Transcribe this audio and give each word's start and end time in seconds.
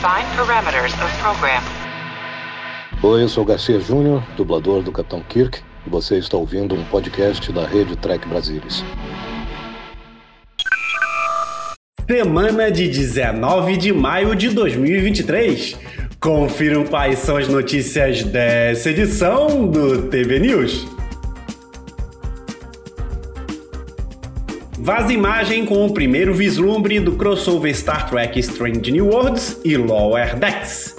Define 0.00 0.24
parameters 0.34 0.94
of 0.94 1.14
program. 1.20 1.62
Oi, 3.02 3.22
eu 3.22 3.28
sou 3.28 3.44
Garcia 3.44 3.78
Júnior, 3.78 4.22
dublador 4.34 4.82
do 4.82 4.90
Capitão 4.90 5.20
Kirk, 5.20 5.60
e 5.86 5.90
você 5.90 6.16
está 6.16 6.38
ouvindo 6.38 6.74
um 6.74 6.82
podcast 6.84 7.52
da 7.52 7.66
Rede 7.66 7.94
Trek 7.96 8.26
Brasilis. 8.26 8.82
Semana 12.10 12.70
de 12.70 12.88
19 12.88 13.76
de 13.76 13.92
maio 13.92 14.34
de 14.34 14.48
2023. 14.48 15.78
Confiram 16.18 16.86
quais 16.86 17.18
são 17.18 17.36
as 17.36 17.46
notícias 17.46 18.22
dessa 18.22 18.88
edição 18.88 19.66
do 19.66 20.08
TV 20.08 20.38
News. 20.38 20.99
Vaza 24.82 25.12
imagem 25.12 25.66
com 25.66 25.84
o 25.84 25.92
primeiro 25.92 26.32
vislumbre 26.32 26.98
do 27.00 27.12
crossover 27.12 27.76
Star 27.76 28.08
Trek 28.08 28.40
Strange 28.40 28.90
New 28.90 29.08
Worlds 29.08 29.60
e 29.62 29.76
Lower 29.76 30.34
Decks. 30.36 30.96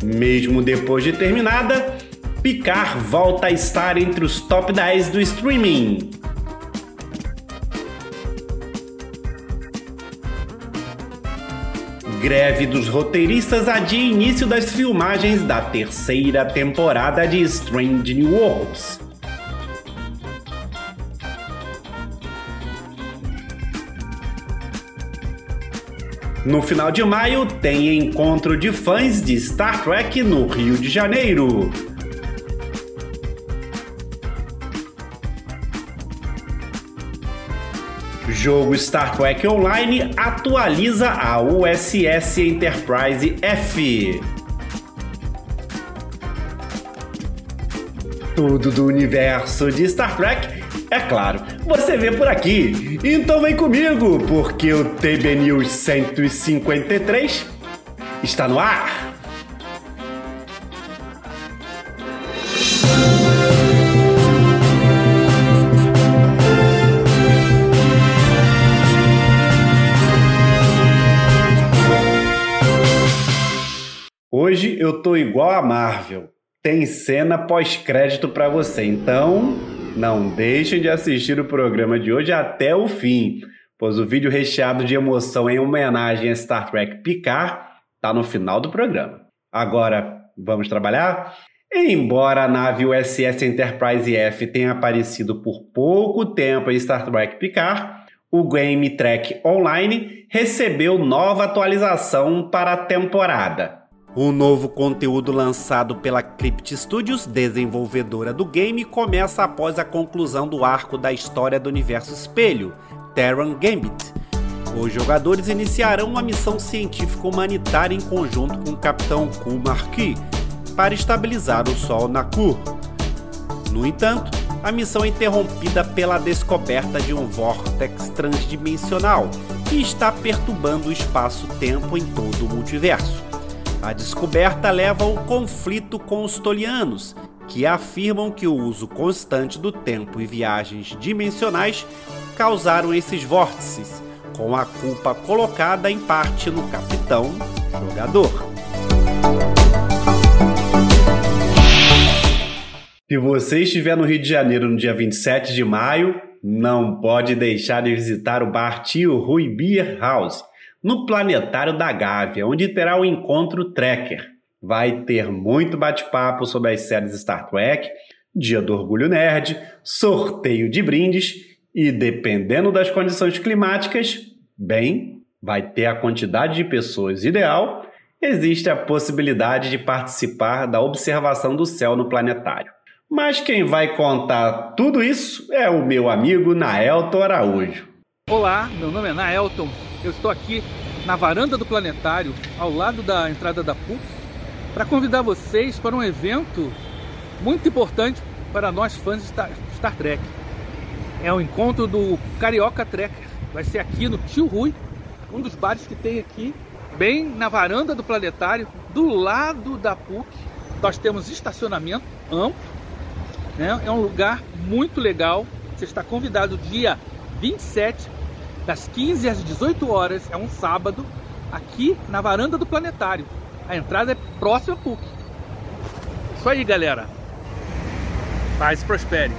Mesmo 0.00 0.62
depois 0.62 1.02
de 1.02 1.14
terminada, 1.14 1.98
Picard 2.44 3.00
volta 3.00 3.48
a 3.48 3.50
estar 3.50 3.98
entre 3.98 4.24
os 4.24 4.40
top 4.40 4.72
10 4.72 5.08
do 5.08 5.20
streaming. 5.20 6.15
Greve 12.20 12.66
dos 12.66 12.88
roteiristas 12.88 13.68
adia 13.68 13.98
início 14.00 14.46
das 14.46 14.72
filmagens 14.72 15.42
da 15.42 15.60
terceira 15.60 16.44
temporada 16.44 17.26
de 17.26 17.40
Strange 17.42 18.14
New 18.14 18.32
Worlds. 18.32 19.00
No 26.44 26.62
final 26.62 26.90
de 26.90 27.04
maio, 27.04 27.44
tem 27.44 27.98
encontro 27.98 28.56
de 28.56 28.72
fãs 28.72 29.20
de 29.20 29.34
Star 29.34 29.82
Trek 29.84 30.22
no 30.22 30.46
Rio 30.46 30.78
de 30.78 30.88
Janeiro. 30.88 31.70
Jogo 38.46 38.78
Star 38.78 39.16
Trek 39.16 39.44
Online 39.48 40.12
atualiza 40.16 41.10
a 41.10 41.40
USS 41.40 42.38
Enterprise 42.38 43.34
F. 43.42 44.20
Tudo 48.36 48.70
do 48.70 48.86
universo 48.86 49.72
de 49.72 49.88
Star 49.88 50.16
Trek, 50.16 50.62
é 50.92 51.00
claro, 51.00 51.40
você 51.64 51.96
vê 51.96 52.12
por 52.12 52.28
aqui. 52.28 53.00
Então 53.02 53.42
vem 53.42 53.56
comigo, 53.56 54.20
porque 54.28 54.72
o 54.72 54.94
TB 54.94 55.34
News 55.34 55.66
153 55.66 57.46
está 58.22 58.46
no 58.46 58.60
ar. 58.60 59.05
Hoje 74.38 74.78
eu 74.78 75.00
tô 75.00 75.16
igual 75.16 75.50
a 75.50 75.62
Marvel. 75.62 76.28
Tem 76.62 76.84
cena 76.84 77.38
pós-crédito 77.38 78.28
para 78.28 78.50
você, 78.50 78.84
então 78.84 79.56
não 79.96 80.28
deixem 80.28 80.78
de 80.78 80.90
assistir 80.90 81.40
o 81.40 81.46
programa 81.46 81.98
de 81.98 82.12
hoje 82.12 82.30
até 82.30 82.76
o 82.76 82.86
fim, 82.86 83.40
pois 83.78 83.98
o 83.98 84.04
vídeo 84.04 84.30
recheado 84.30 84.84
de 84.84 84.94
emoção 84.94 85.48
em 85.48 85.58
homenagem 85.58 86.30
a 86.30 86.36
Star 86.36 86.70
Trek 86.70 86.96
Picard 86.96 87.60
tá 87.98 88.12
no 88.12 88.22
final 88.22 88.60
do 88.60 88.68
programa. 88.68 89.22
Agora, 89.50 90.20
vamos 90.36 90.68
trabalhar? 90.68 91.34
Embora 91.74 92.44
a 92.44 92.48
nave 92.48 92.84
USS 92.84 93.40
Enterprise 93.40 94.14
F 94.14 94.46
tenha 94.48 94.72
aparecido 94.72 95.40
por 95.40 95.62
pouco 95.72 96.26
tempo 96.26 96.70
em 96.70 96.78
Star 96.78 97.10
Trek 97.10 97.36
Picard, 97.36 98.04
o 98.30 98.46
Game 98.46 98.98
Trek 98.98 99.40
Online 99.42 100.26
recebeu 100.28 100.98
nova 100.98 101.44
atualização 101.44 102.50
para 102.50 102.74
a 102.74 102.84
temporada. 102.84 103.85
O 104.16 104.32
novo 104.32 104.66
conteúdo 104.66 105.30
lançado 105.30 105.96
pela 105.96 106.22
Crypt 106.22 106.74
Studios, 106.74 107.26
desenvolvedora 107.26 108.32
do 108.32 108.46
game, 108.46 108.82
começa 108.82 109.44
após 109.44 109.78
a 109.78 109.84
conclusão 109.84 110.48
do 110.48 110.64
arco 110.64 110.96
da 110.96 111.12
história 111.12 111.60
do 111.60 111.68
universo 111.68 112.14
espelho, 112.14 112.72
Terran 113.14 113.52
Gambit. 113.52 114.14
Os 114.80 114.90
jogadores 114.90 115.48
iniciarão 115.48 116.08
uma 116.08 116.22
missão 116.22 116.58
científica 116.58 117.28
humanitária 117.28 117.94
em 117.94 118.00
conjunto 118.00 118.58
com 118.60 118.70
o 118.70 118.76
Capitão 118.78 119.28
Q 119.28 119.60
Marquis 119.62 120.18
para 120.74 120.94
estabilizar 120.94 121.68
o 121.68 121.74
Sol 121.74 122.08
na. 122.08 122.26
No 123.70 123.86
entanto, 123.86 124.30
a 124.62 124.72
missão 124.72 125.04
é 125.04 125.08
interrompida 125.08 125.84
pela 125.84 126.16
descoberta 126.16 126.98
de 127.02 127.12
um 127.12 127.26
vórtex 127.26 128.08
transdimensional 128.08 129.28
que 129.68 129.78
está 129.78 130.10
perturbando 130.10 130.88
o 130.88 130.92
espaço-tempo 130.92 131.98
em 131.98 132.04
todo 132.14 132.46
o 132.46 132.48
multiverso. 132.48 133.25
A 133.86 133.92
descoberta 133.92 134.72
leva 134.72 135.04
ao 135.04 135.14
conflito 135.26 135.96
com 135.96 136.24
os 136.24 136.40
tolianos, 136.40 137.14
que 137.46 137.64
afirmam 137.64 138.32
que 138.32 138.44
o 138.44 138.52
uso 138.52 138.88
constante 138.88 139.60
do 139.60 139.70
tempo 139.70 140.20
e 140.20 140.26
viagens 140.26 140.96
dimensionais 140.98 141.86
causaram 142.36 142.92
esses 142.92 143.22
vórtices, 143.22 144.02
com 144.36 144.56
a 144.56 144.66
culpa 144.66 145.14
colocada 145.14 145.88
em 145.88 146.00
parte 146.00 146.50
no 146.50 146.68
capitão 146.68 147.32
jogador. 147.88 148.28
Se 153.08 153.16
você 153.18 153.62
estiver 153.62 153.96
no 153.96 154.04
Rio 154.04 154.20
de 154.20 154.28
Janeiro 154.28 154.68
no 154.68 154.76
dia 154.76 154.94
27 154.94 155.54
de 155.54 155.64
maio, 155.64 156.20
não 156.42 157.00
pode 157.00 157.36
deixar 157.36 157.84
de 157.84 157.94
visitar 157.94 158.42
o 158.42 158.50
bar 158.50 158.82
Tio 158.82 159.20
Rui 159.20 159.48
Beer 159.48 159.96
House 160.00 160.42
no 160.86 161.04
Planetário 161.04 161.76
da 161.76 161.90
Gávea, 161.90 162.46
onde 162.46 162.68
terá 162.68 162.96
o 162.96 163.04
encontro 163.04 163.72
Trekker. 163.72 164.24
Vai 164.62 165.00
ter 165.00 165.32
muito 165.32 165.76
bate-papo 165.76 166.46
sobre 166.46 166.72
as 166.72 166.82
séries 166.82 167.20
Star 167.20 167.50
Trek, 167.50 167.90
Dia 168.32 168.62
do 168.62 168.72
Orgulho 168.72 169.08
Nerd, 169.08 169.60
sorteio 169.82 170.70
de 170.70 170.80
brindes 170.84 171.34
e, 171.74 171.90
dependendo 171.90 172.70
das 172.70 172.88
condições 172.88 173.36
climáticas, 173.36 174.20
bem, 174.56 175.22
vai 175.42 175.60
ter 175.60 175.86
a 175.86 175.96
quantidade 175.96 176.54
de 176.54 176.62
pessoas 176.62 177.24
ideal, 177.24 177.84
existe 178.22 178.70
a 178.70 178.76
possibilidade 178.76 179.70
de 179.70 179.78
participar 179.78 180.66
da 180.66 180.80
observação 180.80 181.56
do 181.56 181.66
céu 181.66 181.96
no 181.96 182.08
planetário. 182.08 182.70
Mas 183.10 183.40
quem 183.40 183.64
vai 183.64 183.96
contar 183.96 184.74
tudo 184.76 185.02
isso 185.02 185.52
é 185.52 185.68
o 185.68 185.84
meu 185.84 186.08
amigo 186.08 186.54
Naelton 186.54 187.22
Araújo. 187.22 187.95
Olá, 188.28 188.68
meu 188.76 188.90
nome 188.90 189.08
é 189.08 189.12
Naelton, 189.12 189.68
eu 190.02 190.10
estou 190.10 190.28
aqui 190.28 190.60
na 191.06 191.14
varanda 191.14 191.56
do 191.56 191.64
planetário, 191.64 192.34
ao 192.58 192.68
lado 192.68 193.00
da 193.00 193.30
entrada 193.30 193.62
da 193.62 193.72
PUC, 193.72 194.00
para 194.74 194.84
convidar 194.84 195.22
vocês 195.22 195.78
para 195.78 195.94
um 195.94 196.02
evento 196.02 196.72
muito 197.40 197.68
importante 197.68 198.20
para 198.52 198.72
nós 198.72 198.96
fãs 198.96 199.22
de 199.22 199.28
Star, 199.28 199.96
Trek. 199.96 200.20
É 201.22 201.32
o 201.32 201.40
encontro 201.40 201.86
do 201.86 202.18
Carioca 202.40 202.84
Trekker. 202.84 203.28
Vai 203.54 203.62
ser 203.62 203.78
aqui 203.78 204.08
no 204.08 204.18
Tio 204.18 204.46
Rui, 204.46 204.74
um 205.32 205.40
dos 205.40 205.54
bares 205.54 205.86
que 205.86 205.94
tem 205.94 206.18
aqui, 206.18 206.52
bem 206.98 207.24
na 207.24 207.48
varanda 207.48 207.94
do 207.94 208.02
planetário, 208.02 208.66
do 208.92 209.06
lado 209.08 209.78
da 209.78 209.94
PUC. 209.94 210.26
Nós 210.82 210.98
temos 210.98 211.30
estacionamento 211.30 212.04
amplo, 212.32 212.56
né? 213.56 213.80
é 213.86 213.90
um 213.92 214.00
lugar 214.00 214.42
muito 214.66 215.00
legal. 215.00 215.46
Você 215.76 215.84
está 215.84 216.02
convidado 216.02 216.58
dia 216.58 216.98
27 217.40 218.15
das 218.66 218.88
15 218.88 219.28
às 219.28 219.44
18 219.44 219.90
horas, 219.90 220.28
é 220.30 220.36
um 220.36 220.48
sábado, 220.48 221.06
aqui 221.52 221.96
na 222.08 222.20
varanda 222.20 222.58
do 222.58 222.66
planetário. 222.66 223.24
A 223.68 223.76
entrada 223.76 224.12
é 224.12 224.16
próxima 224.38 224.74
à 224.74 224.76
PUC. 224.76 225.00
Isso 226.38 226.48
aí, 226.48 226.64
galera. 226.64 227.06
Paz 228.58 228.82
prospere. 228.82 229.32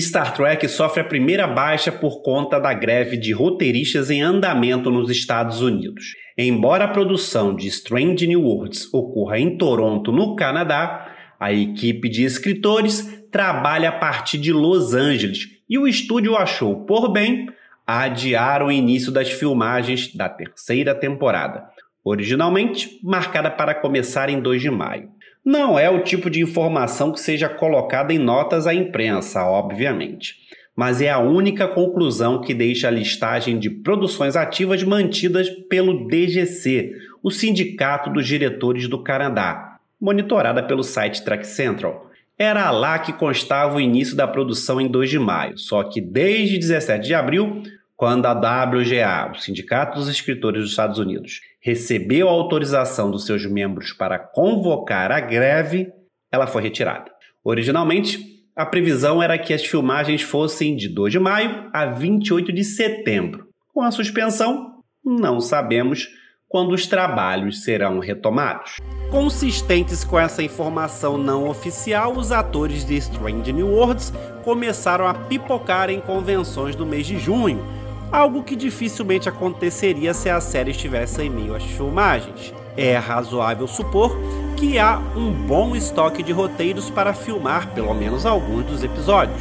Star 0.00 0.34
Trek 0.34 0.68
sofre 0.68 1.00
a 1.00 1.04
primeira 1.04 1.46
baixa 1.46 1.90
por 1.90 2.22
conta 2.22 2.58
da 2.58 2.72
greve 2.72 3.16
de 3.16 3.32
roteiristas 3.32 4.10
em 4.10 4.22
andamento 4.22 4.90
nos 4.90 5.10
Estados 5.10 5.60
Unidos. 5.62 6.14
Embora 6.36 6.84
a 6.84 6.88
produção 6.88 7.54
de 7.54 7.66
Strange 7.68 8.26
New 8.26 8.42
Worlds 8.42 8.92
ocorra 8.92 9.38
em 9.38 9.56
Toronto, 9.56 10.10
no 10.12 10.36
Canadá, 10.36 11.14
a 11.38 11.52
equipe 11.52 12.08
de 12.08 12.24
escritores 12.24 13.24
trabalha 13.30 13.90
a 13.90 13.92
partir 13.92 14.38
de 14.38 14.52
Los 14.52 14.94
Angeles 14.94 15.48
e 15.68 15.78
o 15.78 15.86
estúdio 15.86 16.36
achou 16.36 16.84
por 16.84 17.12
bem 17.12 17.48
adiar 17.86 18.62
o 18.62 18.70
início 18.70 19.10
das 19.10 19.30
filmagens 19.30 20.14
da 20.14 20.28
terceira 20.28 20.94
temporada. 20.94 21.64
originalmente 22.02 22.98
marcada 23.02 23.50
para 23.50 23.74
começar 23.74 24.30
em 24.30 24.40
2 24.40 24.62
de 24.62 24.70
maio. 24.70 25.10
Não 25.44 25.78
é 25.78 25.88
o 25.88 26.04
tipo 26.04 26.28
de 26.28 26.42
informação 26.42 27.12
que 27.12 27.20
seja 27.20 27.48
colocada 27.48 28.12
em 28.12 28.18
notas 28.18 28.66
à 28.66 28.74
imprensa, 28.74 29.42
obviamente, 29.44 30.34
mas 30.76 31.00
é 31.00 31.10
a 31.10 31.18
única 31.18 31.66
conclusão 31.66 32.40
que 32.40 32.52
deixa 32.52 32.88
a 32.88 32.90
listagem 32.90 33.58
de 33.58 33.70
produções 33.70 34.36
ativas 34.36 34.82
mantidas 34.82 35.48
pelo 35.68 36.06
DGC, 36.06 36.92
o 37.22 37.30
Sindicato 37.30 38.10
dos 38.10 38.26
Diretores 38.26 38.86
do 38.86 39.02
Canadá, 39.02 39.78
monitorada 40.00 40.62
pelo 40.62 40.82
site 40.82 41.24
Track 41.24 41.46
Central. 41.46 42.10
Era 42.38 42.70
lá 42.70 42.98
que 42.98 43.12
constava 43.12 43.76
o 43.76 43.80
início 43.80 44.16
da 44.16 44.26
produção 44.26 44.80
em 44.80 44.88
2 44.88 45.10
de 45.10 45.18
maio, 45.18 45.58
só 45.58 45.82
que 45.84 46.00
desde 46.00 46.58
17 46.58 47.06
de 47.06 47.14
abril, 47.14 47.62
quando 47.96 48.26
a 48.26 48.32
WGA, 48.32 49.32
o 49.34 49.38
Sindicato 49.38 49.98
dos 49.98 50.08
Escritores 50.08 50.62
dos 50.62 50.70
Estados 50.70 50.98
Unidos, 50.98 51.40
recebeu 51.60 52.28
a 52.28 52.32
autorização 52.32 53.10
dos 53.10 53.26
seus 53.26 53.44
membros 53.46 53.92
para 53.92 54.18
convocar 54.18 55.12
a 55.12 55.20
greve, 55.20 55.92
ela 56.32 56.46
foi 56.46 56.62
retirada. 56.62 57.10
Originalmente, 57.44 58.18
a 58.56 58.66
previsão 58.66 59.22
era 59.22 59.38
que 59.38 59.54
as 59.54 59.64
filmagens 59.64 60.22
fossem 60.22 60.76
de 60.76 60.88
2 60.88 61.12
de 61.12 61.18
maio 61.18 61.70
a 61.72 61.86
28 61.86 62.52
de 62.52 62.64
setembro. 62.64 63.48
Com 63.72 63.82
a 63.82 63.90
suspensão, 63.90 64.82
não 65.04 65.40
sabemos 65.40 66.08
quando 66.48 66.72
os 66.72 66.86
trabalhos 66.86 67.62
serão 67.62 68.00
retomados. 68.00 68.76
Consistentes 69.08 70.04
com 70.04 70.18
essa 70.18 70.42
informação 70.42 71.16
não 71.16 71.48
oficial, 71.48 72.16
os 72.16 72.32
atores 72.32 72.84
de 72.84 72.96
Strange 72.96 73.52
New 73.52 73.68
Worlds 73.68 74.12
começaram 74.42 75.06
a 75.06 75.14
pipocar 75.14 75.90
em 75.90 76.00
convenções 76.00 76.74
no 76.74 76.84
mês 76.84 77.06
de 77.06 77.18
junho, 77.18 77.64
algo 78.12 78.42
que 78.42 78.56
dificilmente 78.56 79.28
aconteceria 79.28 80.12
se 80.12 80.28
a 80.28 80.40
série 80.40 80.72
estivesse 80.72 81.22
em 81.22 81.30
meio 81.30 81.54
às 81.54 81.62
filmagens. 81.62 82.52
É 82.76 82.96
razoável 82.96 83.66
supor 83.66 84.16
que 84.56 84.78
há 84.78 85.00
um 85.16 85.32
bom 85.32 85.74
estoque 85.74 86.22
de 86.22 86.32
roteiros 86.32 86.90
para 86.90 87.14
filmar 87.14 87.68
pelo 87.68 87.94
menos 87.94 88.26
alguns 88.26 88.64
dos 88.64 88.82
episódios. 88.82 89.40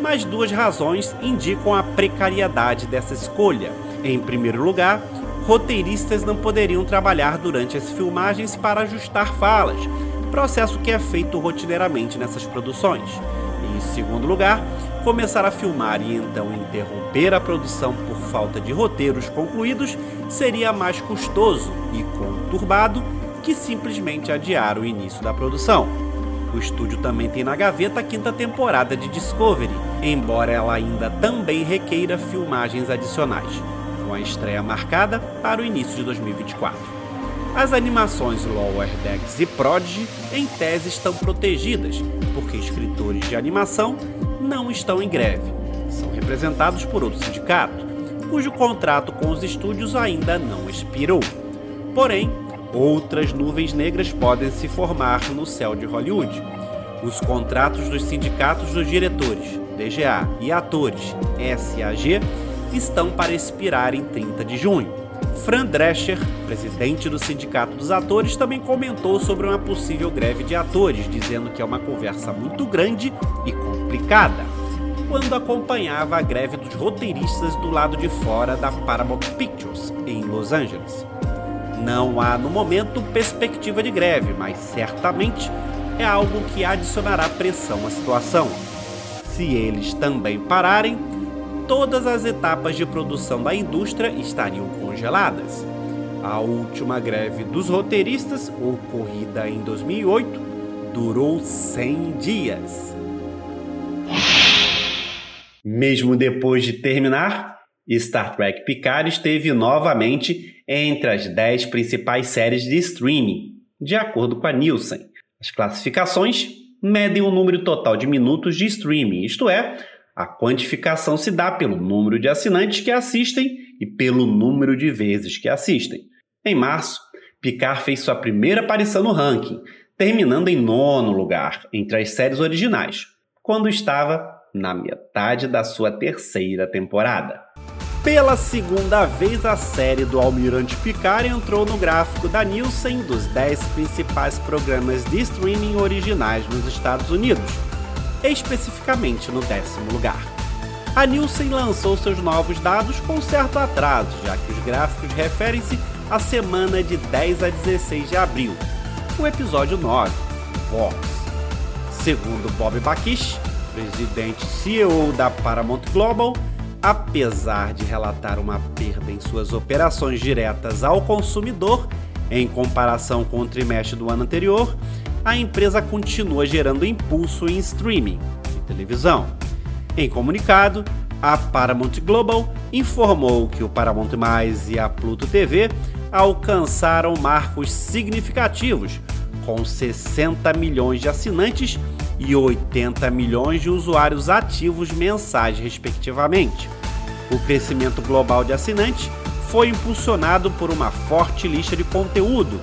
Mas 0.00 0.24
duas 0.24 0.50
razões 0.50 1.14
indicam 1.22 1.74
a 1.74 1.82
precariedade 1.82 2.86
dessa 2.86 3.14
escolha. 3.14 3.70
Em 4.02 4.18
primeiro 4.18 4.62
lugar, 4.62 5.00
roteiristas 5.46 6.24
não 6.24 6.36
poderiam 6.36 6.84
trabalhar 6.84 7.38
durante 7.38 7.76
as 7.76 7.90
filmagens 7.90 8.56
para 8.56 8.82
ajustar 8.82 9.32
falas, 9.34 9.78
processo 10.30 10.78
que 10.80 10.90
é 10.90 10.98
feito 10.98 11.38
rotineiramente 11.38 12.18
nessas 12.18 12.44
produções. 12.44 13.08
E, 13.62 13.76
em 13.76 13.80
segundo 13.80 14.26
lugar, 14.26 14.60
começar 15.02 15.44
a 15.44 15.50
filmar 15.50 16.00
e 16.00 16.16
então 16.16 16.52
interromper 16.52 17.34
a 17.34 17.40
produção 17.40 17.92
por 18.08 18.16
falta 18.30 18.60
de 18.60 18.72
roteiros 18.72 19.28
concluídos 19.28 19.96
seria 20.28 20.72
mais 20.72 21.00
custoso 21.00 21.72
e 21.92 22.02
conturbado 22.16 23.02
que 23.42 23.54
simplesmente 23.54 24.30
adiar 24.30 24.78
o 24.78 24.86
início 24.86 25.22
da 25.22 25.34
produção. 25.34 25.88
O 26.54 26.58
estúdio 26.58 26.98
também 26.98 27.28
tem 27.28 27.42
na 27.42 27.56
gaveta 27.56 28.00
a 28.00 28.02
quinta 28.02 28.32
temporada 28.32 28.96
de 28.96 29.08
Discovery, 29.08 29.72
embora 30.02 30.52
ela 30.52 30.74
ainda 30.74 31.10
também 31.10 31.64
requeira 31.64 32.18
filmagens 32.18 32.90
adicionais 32.90 33.62
com 34.06 34.14
a 34.14 34.20
estreia 34.20 34.62
marcada 34.62 35.18
para 35.18 35.62
o 35.62 35.64
início 35.64 35.96
de 35.96 36.04
2024. 36.04 36.78
As 37.54 37.72
animações 37.72 38.44
Lower 38.44 38.88
Decks 39.02 39.40
e 39.40 39.46
Prodigy, 39.46 40.06
em 40.32 40.46
tese, 40.46 40.88
estão 40.88 41.12
protegidas, 41.14 42.02
porque 42.34 42.56
escritores 42.56 43.28
de 43.28 43.36
animação 43.36 43.96
não 44.42 44.70
estão 44.70 45.00
em 45.00 45.08
greve. 45.08 45.52
São 45.88 46.10
representados 46.10 46.84
por 46.84 47.04
outro 47.04 47.24
sindicato, 47.24 47.86
cujo 48.28 48.50
contrato 48.50 49.12
com 49.12 49.30
os 49.30 49.42
estúdios 49.42 49.94
ainda 49.94 50.38
não 50.38 50.68
expirou. 50.68 51.20
Porém, 51.94 52.30
outras 52.72 53.32
nuvens 53.32 53.72
negras 53.72 54.12
podem 54.12 54.50
se 54.50 54.66
formar 54.66 55.20
no 55.30 55.46
céu 55.46 55.74
de 55.76 55.86
Hollywood. 55.86 56.42
Os 57.02 57.20
contratos 57.20 57.88
dos 57.88 58.02
sindicatos 58.04 58.72
dos 58.72 58.86
diretores, 58.86 59.60
DGA, 59.76 60.28
e 60.40 60.50
atores, 60.50 61.14
SAG, 61.58 62.20
estão 62.72 63.10
para 63.10 63.32
expirar 63.32 63.94
em 63.94 64.02
30 64.02 64.44
de 64.44 64.56
junho. 64.56 65.02
Fran 65.44 65.66
Drescher, 65.66 66.18
presidente 66.46 67.08
do 67.08 67.18
Sindicato 67.18 67.74
dos 67.74 67.90
Atores, 67.90 68.36
também 68.36 68.60
comentou 68.60 69.18
sobre 69.18 69.46
uma 69.46 69.58
possível 69.58 70.10
greve 70.10 70.44
de 70.44 70.54
atores, 70.54 71.10
dizendo 71.10 71.50
que 71.50 71.60
é 71.60 71.64
uma 71.64 71.78
conversa 71.78 72.32
muito 72.32 72.64
grande 72.64 73.12
e 73.44 73.52
quando 75.08 75.34
acompanhava 75.34 76.16
a 76.16 76.22
greve 76.22 76.56
dos 76.56 76.74
roteiristas 76.74 77.54
do 77.56 77.70
lado 77.70 77.96
de 77.96 78.08
fora 78.08 78.56
da 78.56 78.72
Paramount 78.72 79.20
Pictures, 79.36 79.92
em 80.06 80.22
Los 80.22 80.52
Angeles. 80.52 81.06
Não 81.84 82.20
há, 82.20 82.38
no 82.38 82.48
momento, 82.48 83.02
perspectiva 83.12 83.82
de 83.82 83.90
greve, 83.90 84.32
mas 84.32 84.56
certamente 84.56 85.50
é 85.98 86.04
algo 86.04 86.40
que 86.54 86.64
adicionará 86.64 87.28
pressão 87.28 87.86
à 87.86 87.90
situação. 87.90 88.48
Se 89.24 89.44
eles 89.44 89.92
também 89.94 90.38
pararem, 90.38 90.96
todas 91.68 92.06
as 92.06 92.24
etapas 92.24 92.76
de 92.76 92.86
produção 92.86 93.42
da 93.42 93.54
indústria 93.54 94.08
estariam 94.08 94.66
congeladas. 94.80 95.66
A 96.22 96.38
última 96.38 97.00
greve 97.00 97.44
dos 97.44 97.68
roteiristas, 97.68 98.48
ocorrida 98.48 99.48
em 99.48 99.58
2008, 99.58 100.40
durou 100.94 101.40
100 101.40 102.12
dias. 102.12 102.94
Mesmo 105.74 106.14
depois 106.14 106.64
de 106.64 106.74
terminar, 106.74 107.56
Star 107.98 108.36
Trek 108.36 108.62
Picard 108.66 109.08
esteve 109.08 109.54
novamente 109.54 110.62
entre 110.68 111.08
as 111.08 111.26
10 111.26 111.64
principais 111.66 112.26
séries 112.26 112.62
de 112.62 112.76
streaming, 112.76 113.54
de 113.80 113.96
acordo 113.96 114.38
com 114.38 114.46
a 114.46 114.52
Nielsen. 114.52 115.00
As 115.40 115.50
classificações 115.50 116.46
medem 116.82 117.22
o 117.22 117.30
número 117.30 117.64
total 117.64 117.96
de 117.96 118.06
minutos 118.06 118.54
de 118.54 118.66
streaming, 118.66 119.24
isto 119.24 119.48
é, 119.48 119.78
a 120.14 120.26
quantificação 120.26 121.16
se 121.16 121.30
dá 121.30 121.50
pelo 121.50 121.76
número 121.76 122.20
de 122.20 122.28
assinantes 122.28 122.82
que 122.82 122.90
assistem 122.90 123.56
e 123.80 123.86
pelo 123.86 124.26
número 124.26 124.76
de 124.76 124.90
vezes 124.90 125.38
que 125.38 125.48
assistem. 125.48 126.00
Em 126.44 126.54
março, 126.54 127.00
Picard 127.40 127.82
fez 127.82 128.00
sua 128.00 128.14
primeira 128.14 128.60
aparição 128.60 129.02
no 129.02 129.12
ranking, 129.12 129.58
terminando 129.96 130.48
em 130.48 130.56
nono 130.56 131.12
lugar 131.12 131.66
entre 131.72 132.02
as 132.02 132.10
séries 132.10 132.40
originais, 132.40 133.06
quando 133.42 133.70
estava 133.70 134.41
na 134.52 134.74
metade 134.74 135.46
da 135.46 135.64
sua 135.64 135.90
terceira 135.90 136.66
temporada. 136.66 137.40
Pela 138.02 138.36
segunda 138.36 139.06
vez, 139.06 139.44
a 139.46 139.56
série 139.56 140.04
do 140.04 140.18
Almirante 140.18 140.76
Picard 140.76 141.28
entrou 141.28 141.64
no 141.64 141.76
gráfico 141.76 142.28
da 142.28 142.42
Nielsen 142.42 143.02
dos 143.02 143.26
10 143.26 143.62
principais 143.68 144.38
programas 144.40 145.04
de 145.04 145.20
streaming 145.20 145.76
originais 145.76 146.46
nos 146.48 146.66
Estados 146.66 147.10
Unidos 147.10 147.72
especificamente 148.22 149.30
no 149.30 149.40
décimo 149.42 149.90
lugar. 149.92 150.22
A 150.94 151.06
Nielsen 151.06 151.48
lançou 151.48 151.96
seus 151.96 152.18
novos 152.18 152.58
dados 152.60 153.00
com 153.00 153.20
certo 153.20 153.58
atraso, 153.58 154.10
já 154.24 154.36
que 154.36 154.52
os 154.52 154.58
gráficos 154.64 155.10
referem-se 155.12 155.78
à 156.10 156.18
semana 156.18 156.82
de 156.82 156.96
10 156.96 157.42
a 157.42 157.48
16 157.50 158.10
de 158.10 158.16
abril, 158.16 158.54
o 159.18 159.26
episódio 159.26 159.78
9, 159.78 160.12
Vox. 160.70 160.94
Segundo 161.90 162.52
Bob 162.58 162.78
Bakish, 162.80 163.38
presidente 163.72 164.44
CEO 164.46 165.12
da 165.12 165.30
Paramount 165.30 165.80
Global, 165.92 166.34
apesar 166.80 167.72
de 167.72 167.84
relatar 167.84 168.38
uma 168.38 168.60
perda 168.74 169.10
em 169.10 169.20
suas 169.20 169.52
operações 169.52 170.20
diretas 170.20 170.84
ao 170.84 171.00
consumidor 171.02 171.88
em 172.30 172.46
comparação 172.46 173.24
com 173.24 173.40
o 173.40 173.46
trimestre 173.46 173.96
do 173.96 174.10
ano 174.10 174.22
anterior, 174.22 174.74
a 175.24 175.36
empresa 175.36 175.80
continua 175.80 176.46
gerando 176.46 176.84
impulso 176.84 177.46
em 177.46 177.58
streaming 177.58 178.18
e 178.56 178.60
televisão. 178.60 179.26
Em 179.96 180.08
comunicado, 180.08 180.84
a 181.20 181.36
Paramount 181.36 181.92
Global 182.04 182.52
informou 182.72 183.48
que 183.48 183.62
o 183.62 183.68
Paramount 183.68 184.16
Mais 184.16 184.68
e 184.68 184.78
a 184.78 184.88
Pluto 184.88 185.26
TV 185.26 185.70
alcançaram 186.10 187.14
marcos 187.20 187.70
significativos, 187.70 189.00
com 189.46 189.64
60 189.64 190.52
milhões 190.54 191.00
de 191.00 191.08
assinantes 191.08 191.78
e 192.26 192.34
80 192.34 193.10
milhões 193.10 193.62
de 193.62 193.70
usuários 193.70 194.28
ativos 194.28 194.90
mensais, 194.90 195.58
respectivamente. 195.58 196.68
O 197.30 197.38
crescimento 197.40 198.02
global 198.02 198.44
de 198.44 198.52
assinantes 198.52 199.10
foi 199.48 199.68
impulsionado 199.68 200.50
por 200.52 200.70
uma 200.70 200.90
forte 200.90 201.48
lista 201.48 201.76
de 201.76 201.84
conteúdo 201.84 202.60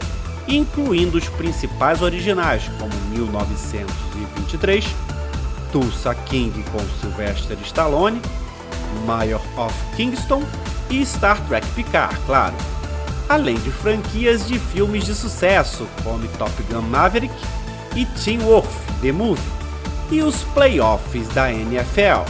incluindo 0.49 1.17
os 1.17 1.29
principais 1.29 2.01
originais, 2.01 2.69
como 2.79 2.91
1923, 3.11 4.85
Tulsa 5.71 6.15
King 6.15 6.63
com 6.71 6.79
Sylvester 6.99 7.57
Stallone, 7.63 8.19
Mayor 9.05 9.41
of 9.57 9.73
Kingston 9.95 10.43
e 10.89 11.05
Star 11.05 11.39
Trek 11.47 11.67
Picard, 11.69 12.17
claro. 12.25 12.55
Além 13.27 13.57
de 13.59 13.69
franquias 13.69 14.47
de 14.47 14.57
filmes 14.57 15.05
de 15.05 15.13
sucesso, 15.13 15.87
como 16.03 16.27
Top 16.29 16.51
Gun 16.63 16.81
Maverick 16.81 17.33
e 17.95 18.05
Teen 18.05 18.39
Wolf, 18.39 18.88
The 19.01 19.13
Movie, 19.13 19.41
e 20.11 20.21
os 20.21 20.43
playoffs 20.43 21.29
da 21.29 21.51
NFL. 21.53 22.25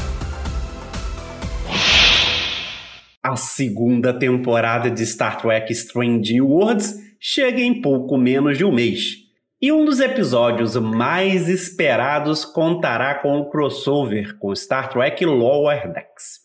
A 3.24 3.36
segunda 3.36 4.14
temporada 4.14 4.92
de 4.92 5.04
Star 5.04 5.42
Trek 5.42 5.72
Strange 5.74 6.40
Worlds 6.40 6.96
chega 7.20 7.60
em 7.60 7.82
pouco 7.82 8.18
menos 8.18 8.58
de 8.58 8.64
um 8.64 8.72
mês. 8.72 9.16
E 9.60 9.72
um 9.72 9.84
dos 9.84 10.00
episódios 10.00 10.76
mais 10.76 11.50
esperados 11.50 12.46
contará 12.46 13.16
com 13.16 13.40
o 13.40 13.50
crossover 13.50 14.38
com 14.38 14.56
Star 14.56 14.90
Trek 14.90 15.26
Lower 15.26 15.92
Decks. 15.92 16.40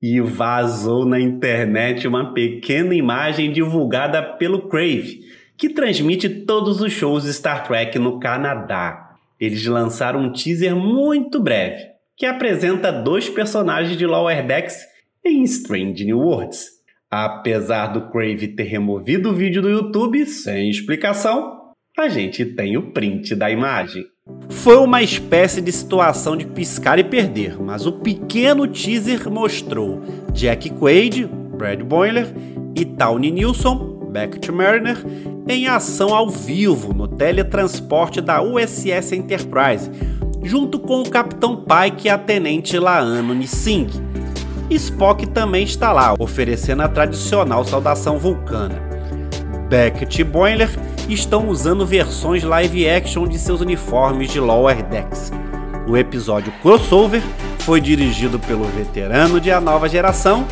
E 0.00 0.20
vazou 0.22 1.04
na 1.04 1.20
internet 1.20 2.08
uma 2.08 2.32
pequena 2.32 2.94
imagem 2.94 3.52
divulgada 3.52 4.22
pelo 4.22 4.68
Crave, 4.68 5.20
que 5.56 5.68
transmite 5.68 6.28
todos 6.28 6.80
os 6.80 6.92
shows 6.92 7.24
Star 7.24 7.66
Trek 7.66 7.98
no 7.98 8.18
Canadá. 8.18 9.03
Eles 9.38 9.64
lançaram 9.66 10.20
um 10.20 10.32
teaser 10.32 10.74
muito 10.76 11.40
breve, 11.40 11.82
que 12.16 12.26
apresenta 12.26 12.92
dois 12.92 13.28
personagens 13.28 13.96
de 13.96 14.06
Lower 14.06 14.46
Decks 14.46 14.78
em 15.24 15.42
Strange 15.42 16.04
New 16.04 16.18
Worlds. 16.18 16.74
Apesar 17.10 17.88
do 17.88 18.10
Crave 18.10 18.48
ter 18.48 18.64
removido 18.64 19.30
o 19.30 19.34
vídeo 19.34 19.62
do 19.62 19.68
YouTube 19.68 20.24
sem 20.26 20.68
explicação, 20.68 21.72
a 21.96 22.08
gente 22.08 22.44
tem 22.44 22.76
o 22.76 22.90
print 22.92 23.34
da 23.36 23.50
imagem. 23.50 24.04
Foi 24.48 24.76
uma 24.76 25.02
espécie 25.02 25.60
de 25.60 25.70
situação 25.70 26.36
de 26.36 26.46
piscar 26.46 26.98
e 26.98 27.04
perder, 27.04 27.60
mas 27.60 27.86
o 27.86 27.92
pequeno 27.92 28.66
teaser 28.66 29.30
mostrou 29.30 30.02
Jack 30.32 30.70
Quaid, 30.70 31.26
Brad 31.56 31.82
Boiler 31.82 32.26
e 32.74 32.84
Tawny 32.84 33.30
Nilsson, 33.30 33.93
Beckett 34.14 34.52
Mariner, 34.52 34.96
em 35.48 35.66
ação 35.66 36.14
ao 36.14 36.30
vivo 36.30 36.94
no 36.94 37.08
teletransporte 37.08 38.20
da 38.20 38.40
USS 38.40 39.10
Enterprise, 39.10 39.90
junto 40.44 40.78
com 40.78 41.02
o 41.02 41.10
Capitão 41.10 41.56
Pike 41.56 42.06
e 42.06 42.08
a 42.08 42.16
Tenente 42.16 42.78
Laano 42.78 43.34
Nising. 43.34 43.88
Spock 44.70 45.26
também 45.26 45.64
está 45.64 45.92
lá, 45.92 46.14
oferecendo 46.16 46.82
a 46.82 46.88
tradicional 46.88 47.64
saudação 47.64 48.16
vulcana. 48.16 48.80
Beckett 49.68 50.20
e 50.20 50.24
Boiler 50.24 50.70
estão 51.08 51.48
usando 51.48 51.84
versões 51.84 52.44
live 52.44 52.88
action 52.88 53.26
de 53.26 53.36
seus 53.36 53.60
uniformes 53.60 54.30
de 54.30 54.38
Lower 54.38 54.80
Decks. 54.84 55.32
O 55.88 55.96
episódio 55.96 56.52
crossover 56.62 57.22
foi 57.58 57.80
dirigido 57.80 58.38
pelo 58.38 58.64
veterano 58.64 59.40
de 59.40 59.50
A 59.50 59.60
Nova 59.60 59.88
Geração, 59.88 60.46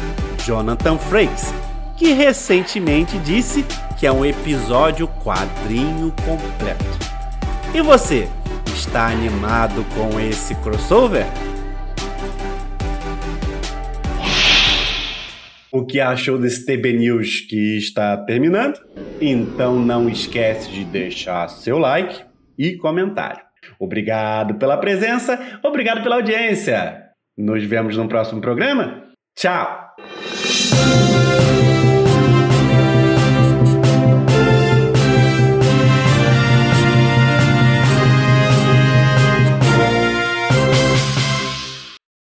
Jonathan 0.45 0.99
Frakes, 0.99 1.55
que 2.03 2.13
recentemente 2.13 3.17
disse 3.21 3.65
que 3.97 4.09
é 4.09 4.11
um 4.11 4.27
episódio 4.27 5.07
quadrinho 5.07 6.13
completo. 6.27 6.85
E 7.73 7.81
você, 7.81 8.29
está 8.75 9.07
animado 9.07 9.85
com 9.95 10.19
esse 10.19 10.53
crossover? 10.57 11.25
O 15.71 15.87
que 15.87 16.01
achou 16.01 16.37
desse 16.39 16.67
TB 16.67 16.93
News 16.95 17.43
que 17.43 17.77
está 17.79 18.17
terminando? 18.17 18.81
Então 19.21 19.79
não 19.79 20.09
esquece 20.09 20.73
de 20.73 20.85
deixar 20.85 21.47
seu 21.47 21.79
like 21.79 22.21
e 22.59 22.77
comentário. 22.79 23.45
Obrigado 23.79 24.57
pela 24.57 24.77
presença, 24.77 25.61
obrigado 25.63 26.03
pela 26.03 26.17
audiência. 26.17 27.01
Nos 27.39 27.63
vemos 27.63 27.97
no 27.97 28.09
próximo 28.09 28.41
programa. 28.41 29.05
Tchau! 29.37 29.95